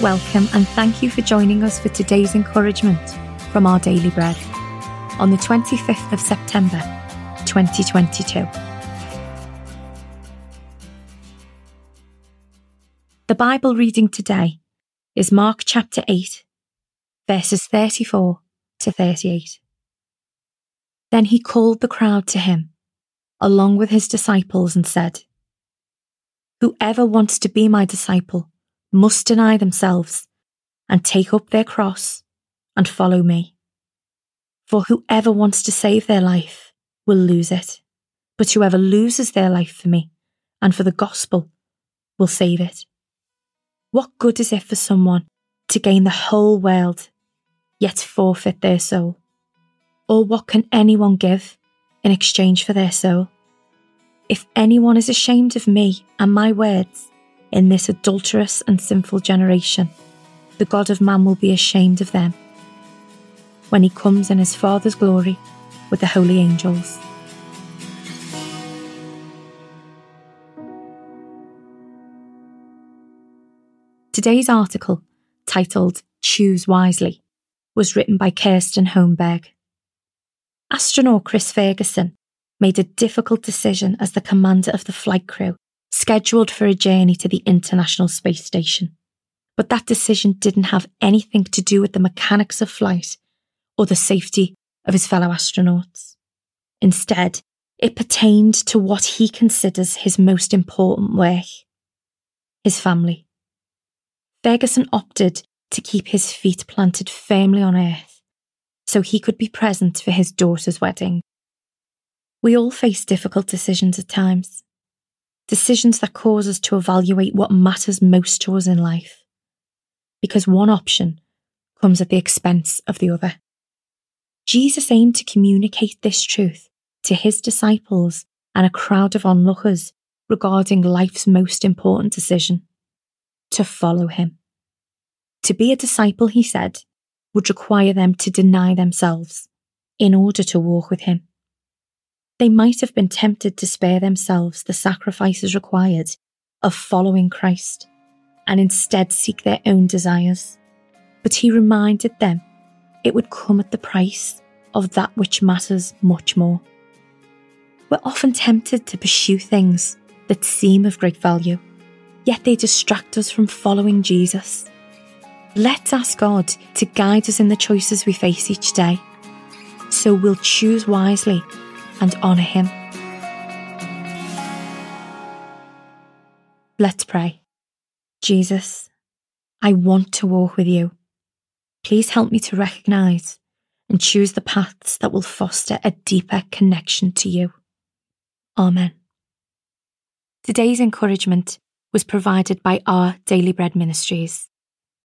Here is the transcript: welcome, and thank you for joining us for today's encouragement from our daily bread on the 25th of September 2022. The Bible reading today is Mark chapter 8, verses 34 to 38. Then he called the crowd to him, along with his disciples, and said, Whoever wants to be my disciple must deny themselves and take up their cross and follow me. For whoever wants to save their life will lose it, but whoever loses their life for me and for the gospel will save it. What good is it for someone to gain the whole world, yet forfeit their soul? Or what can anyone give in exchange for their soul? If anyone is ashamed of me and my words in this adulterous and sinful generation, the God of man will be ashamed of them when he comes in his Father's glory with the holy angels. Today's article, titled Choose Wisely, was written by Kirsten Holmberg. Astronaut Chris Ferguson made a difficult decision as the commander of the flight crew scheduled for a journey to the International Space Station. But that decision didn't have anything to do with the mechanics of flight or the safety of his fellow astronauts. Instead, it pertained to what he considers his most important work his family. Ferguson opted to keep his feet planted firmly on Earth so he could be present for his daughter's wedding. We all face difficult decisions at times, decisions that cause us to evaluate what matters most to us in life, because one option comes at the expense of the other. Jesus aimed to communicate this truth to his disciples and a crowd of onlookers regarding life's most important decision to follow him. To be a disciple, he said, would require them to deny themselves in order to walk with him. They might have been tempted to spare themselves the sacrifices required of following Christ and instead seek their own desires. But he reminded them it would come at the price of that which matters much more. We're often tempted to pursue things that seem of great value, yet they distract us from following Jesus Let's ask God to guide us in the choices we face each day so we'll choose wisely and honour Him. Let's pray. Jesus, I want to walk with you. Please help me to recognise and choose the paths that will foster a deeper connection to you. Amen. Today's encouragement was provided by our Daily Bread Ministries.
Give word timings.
welcome, 0.00 0.46
and 0.52 0.68
thank 0.68 1.02
you 1.02 1.10
for 1.10 1.22
joining 1.22 1.62
us 1.62 1.78
for 1.78 1.88
today's 1.88 2.34
encouragement 2.34 3.10
from 3.50 3.66
our 3.66 3.78
daily 3.80 4.10
bread 4.10 4.36
on 5.18 5.30
the 5.30 5.36
25th 5.38 6.12
of 6.12 6.20
September 6.20 6.80
2022. 7.46 8.46
The 13.26 13.34
Bible 13.34 13.74
reading 13.74 14.08
today 14.08 14.60
is 15.14 15.32
Mark 15.32 15.62
chapter 15.64 16.02
8, 16.06 16.44
verses 17.26 17.66
34 17.66 18.40
to 18.80 18.92
38. 18.92 19.60
Then 21.10 21.24
he 21.26 21.40
called 21.40 21.80
the 21.80 21.88
crowd 21.88 22.26
to 22.28 22.38
him, 22.38 22.70
along 23.40 23.76
with 23.76 23.90
his 23.90 24.08
disciples, 24.08 24.76
and 24.76 24.86
said, 24.86 25.22
Whoever 26.60 27.06
wants 27.06 27.38
to 27.38 27.48
be 27.48 27.68
my 27.68 27.84
disciple 27.84 28.50
must 28.96 29.26
deny 29.26 29.56
themselves 29.56 30.26
and 30.88 31.04
take 31.04 31.34
up 31.34 31.50
their 31.50 31.64
cross 31.64 32.22
and 32.76 32.88
follow 32.88 33.22
me. 33.22 33.54
For 34.66 34.82
whoever 34.82 35.30
wants 35.30 35.62
to 35.64 35.72
save 35.72 36.06
their 36.06 36.20
life 36.20 36.72
will 37.06 37.16
lose 37.16 37.52
it, 37.52 37.80
but 38.38 38.50
whoever 38.50 38.78
loses 38.78 39.32
their 39.32 39.50
life 39.50 39.72
for 39.72 39.88
me 39.88 40.10
and 40.60 40.74
for 40.74 40.82
the 40.82 40.92
gospel 40.92 41.50
will 42.18 42.26
save 42.26 42.60
it. 42.60 42.86
What 43.90 44.18
good 44.18 44.40
is 44.40 44.52
it 44.52 44.62
for 44.62 44.76
someone 44.76 45.26
to 45.68 45.78
gain 45.78 46.04
the 46.04 46.10
whole 46.10 46.58
world, 46.58 47.10
yet 47.78 47.98
forfeit 47.98 48.60
their 48.60 48.78
soul? 48.78 49.20
Or 50.08 50.24
what 50.24 50.46
can 50.46 50.66
anyone 50.72 51.16
give 51.16 51.58
in 52.02 52.12
exchange 52.12 52.64
for 52.64 52.72
their 52.72 52.92
soul? 52.92 53.28
If 54.28 54.46
anyone 54.56 54.96
is 54.96 55.08
ashamed 55.08 55.54
of 55.54 55.66
me 55.66 56.04
and 56.18 56.32
my 56.32 56.52
words 56.52 57.10
in 57.52 57.68
this 57.68 57.88
adulterous 57.88 58.62
and 58.66 58.80
sinful 58.80 59.20
generation, 59.20 59.88
the 60.58 60.64
God 60.64 60.90
of 60.90 61.00
man 61.00 61.24
will 61.24 61.34
be 61.34 61.52
ashamed 61.52 62.00
of 62.00 62.12
them 62.12 62.34
when 63.68 63.82
he 63.82 63.90
comes 63.90 64.30
in 64.30 64.38
his 64.38 64.54
Father's 64.54 64.94
glory 64.94 65.38
with 65.90 66.00
the 66.00 66.06
holy 66.06 66.38
angels. 66.38 66.98
Today's 74.12 74.48
article, 74.48 75.02
titled 75.46 76.02
Choose 76.22 76.66
Wisely, 76.66 77.22
was 77.74 77.94
written 77.94 78.16
by 78.16 78.30
Kirsten 78.30 78.86
Holmberg. 78.86 79.46
Astronaut 80.72 81.24
Chris 81.24 81.52
Ferguson 81.52 82.16
made 82.58 82.78
a 82.78 82.84
difficult 82.84 83.42
decision 83.42 83.96
as 84.00 84.12
the 84.12 84.20
commander 84.20 84.70
of 84.70 84.84
the 84.84 84.92
flight 84.92 85.28
crew 85.28 85.56
scheduled 86.06 86.52
for 86.52 86.66
a 86.66 86.72
journey 86.72 87.16
to 87.16 87.26
the 87.26 87.42
International 87.46 88.06
Space 88.06 88.44
Station. 88.44 88.96
But 89.56 89.70
that 89.70 89.86
decision 89.86 90.36
didn't 90.38 90.70
have 90.74 90.88
anything 91.00 91.42
to 91.42 91.60
do 91.60 91.80
with 91.80 91.94
the 91.94 91.98
mechanics 91.98 92.62
of 92.62 92.70
flight 92.70 93.16
or 93.76 93.86
the 93.86 93.96
safety 93.96 94.54
of 94.84 94.94
his 94.94 95.04
fellow 95.04 95.30
astronauts. 95.30 96.14
Instead, 96.80 97.40
it 97.78 97.96
pertained 97.96 98.54
to 98.66 98.78
what 98.78 99.04
he 99.16 99.28
considers 99.28 99.96
his 99.96 100.16
most 100.16 100.54
important 100.54 101.16
work 101.16 101.44
his 102.62 102.78
family. 102.78 103.26
Ferguson 104.44 104.88
opted 104.92 105.42
to 105.72 105.80
keep 105.80 106.06
his 106.08 106.32
feet 106.32 106.68
planted 106.68 107.10
firmly 107.10 107.62
on 107.62 107.74
Earth 107.74 108.22
so 108.86 109.02
he 109.02 109.18
could 109.18 109.36
be 109.36 109.48
present 109.48 109.98
for 109.98 110.12
his 110.12 110.30
daughter's 110.30 110.80
wedding. 110.80 111.20
We 112.42 112.56
all 112.56 112.70
face 112.70 113.04
difficult 113.04 113.46
decisions 113.48 113.98
at 113.98 114.08
times, 114.08 114.62
decisions 115.48 116.00
that 116.00 116.12
cause 116.12 116.48
us 116.48 116.58
to 116.60 116.76
evaluate 116.76 117.34
what 117.34 117.50
matters 117.50 118.02
most 118.02 118.42
to 118.42 118.56
us 118.56 118.66
in 118.66 118.78
life, 118.78 119.22
because 120.20 120.46
one 120.46 120.70
option 120.70 121.20
comes 121.80 122.00
at 122.00 122.08
the 122.08 122.16
expense 122.16 122.80
of 122.86 122.98
the 122.98 123.10
other. 123.10 123.34
Jesus 124.46 124.90
aimed 124.90 125.16
to 125.16 125.24
communicate 125.24 126.00
this 126.02 126.22
truth 126.22 126.68
to 127.02 127.14
his 127.14 127.40
disciples 127.40 128.24
and 128.54 128.66
a 128.66 128.70
crowd 128.70 129.14
of 129.14 129.26
onlookers 129.26 129.92
regarding 130.28 130.82
life's 130.82 131.26
most 131.26 131.64
important 131.64 132.12
decision 132.12 132.62
to 133.50 133.64
follow 133.64 134.08
him. 134.08 134.38
To 135.44 135.54
be 135.54 135.70
a 135.70 135.76
disciple, 135.76 136.26
he 136.26 136.42
said, 136.42 136.80
would 137.34 137.48
require 137.48 137.92
them 137.92 138.14
to 138.16 138.30
deny 138.30 138.74
themselves 138.74 139.48
in 139.98 140.14
order 140.14 140.42
to 140.42 140.58
walk 140.58 140.90
with 140.90 141.02
him. 141.02 141.25
They 142.38 142.48
might 142.48 142.80
have 142.82 142.94
been 142.94 143.08
tempted 143.08 143.56
to 143.56 143.66
spare 143.66 143.98
themselves 143.98 144.62
the 144.62 144.72
sacrifices 144.72 145.54
required 145.54 146.10
of 146.62 146.74
following 146.74 147.30
Christ 147.30 147.88
and 148.46 148.60
instead 148.60 149.10
seek 149.12 149.42
their 149.42 149.60
own 149.64 149.86
desires. 149.86 150.58
But 151.22 151.34
he 151.34 151.50
reminded 151.50 152.18
them 152.20 152.42
it 153.04 153.14
would 153.14 153.30
come 153.30 153.58
at 153.58 153.70
the 153.70 153.78
price 153.78 154.42
of 154.74 154.90
that 154.90 155.16
which 155.16 155.42
matters 155.42 155.94
much 156.02 156.36
more. 156.36 156.60
We're 157.88 158.00
often 158.04 158.32
tempted 158.32 158.86
to 158.86 158.98
pursue 158.98 159.38
things 159.38 159.96
that 160.28 160.44
seem 160.44 160.84
of 160.84 160.98
great 160.98 161.16
value, 161.16 161.58
yet 162.24 162.44
they 162.44 162.56
distract 162.56 163.16
us 163.16 163.30
from 163.30 163.46
following 163.46 164.02
Jesus 164.02 164.66
Let's 165.54 165.94
ask 165.94 166.18
God 166.18 166.48
to 166.74 166.84
guide 166.84 167.30
us 167.30 167.40
in 167.40 167.48
the 167.48 167.56
choices 167.56 168.04
we 168.04 168.12
face 168.12 168.50
each 168.50 168.74
day 168.74 169.00
so 169.88 170.12
we'll 170.14 170.36
choose 170.36 170.86
wisely 170.86 171.42
and 172.00 172.14
honour 172.16 172.42
Him. 172.42 172.68
Let's 176.78 177.04
pray. 177.04 177.40
Jesus, 178.22 178.90
I 179.62 179.72
want 179.72 180.12
to 180.12 180.26
walk 180.26 180.56
with 180.56 180.66
you. 180.66 180.92
Please 181.84 182.10
help 182.10 182.30
me 182.30 182.38
to 182.40 182.56
recognise 182.56 183.38
and 183.88 184.00
choose 184.00 184.32
the 184.32 184.40
paths 184.40 184.98
that 184.98 185.12
will 185.12 185.22
foster 185.22 185.78
a 185.84 185.92
deeper 185.92 186.42
connection 186.50 187.12
to 187.12 187.28
you. 187.28 187.52
Amen. 188.58 188.92
Today's 190.42 190.80
encouragement 190.80 191.58
was 191.92 192.04
provided 192.04 192.62
by 192.62 192.80
our 192.86 193.16
Daily 193.24 193.52
Bread 193.52 193.74
Ministries. 193.74 194.48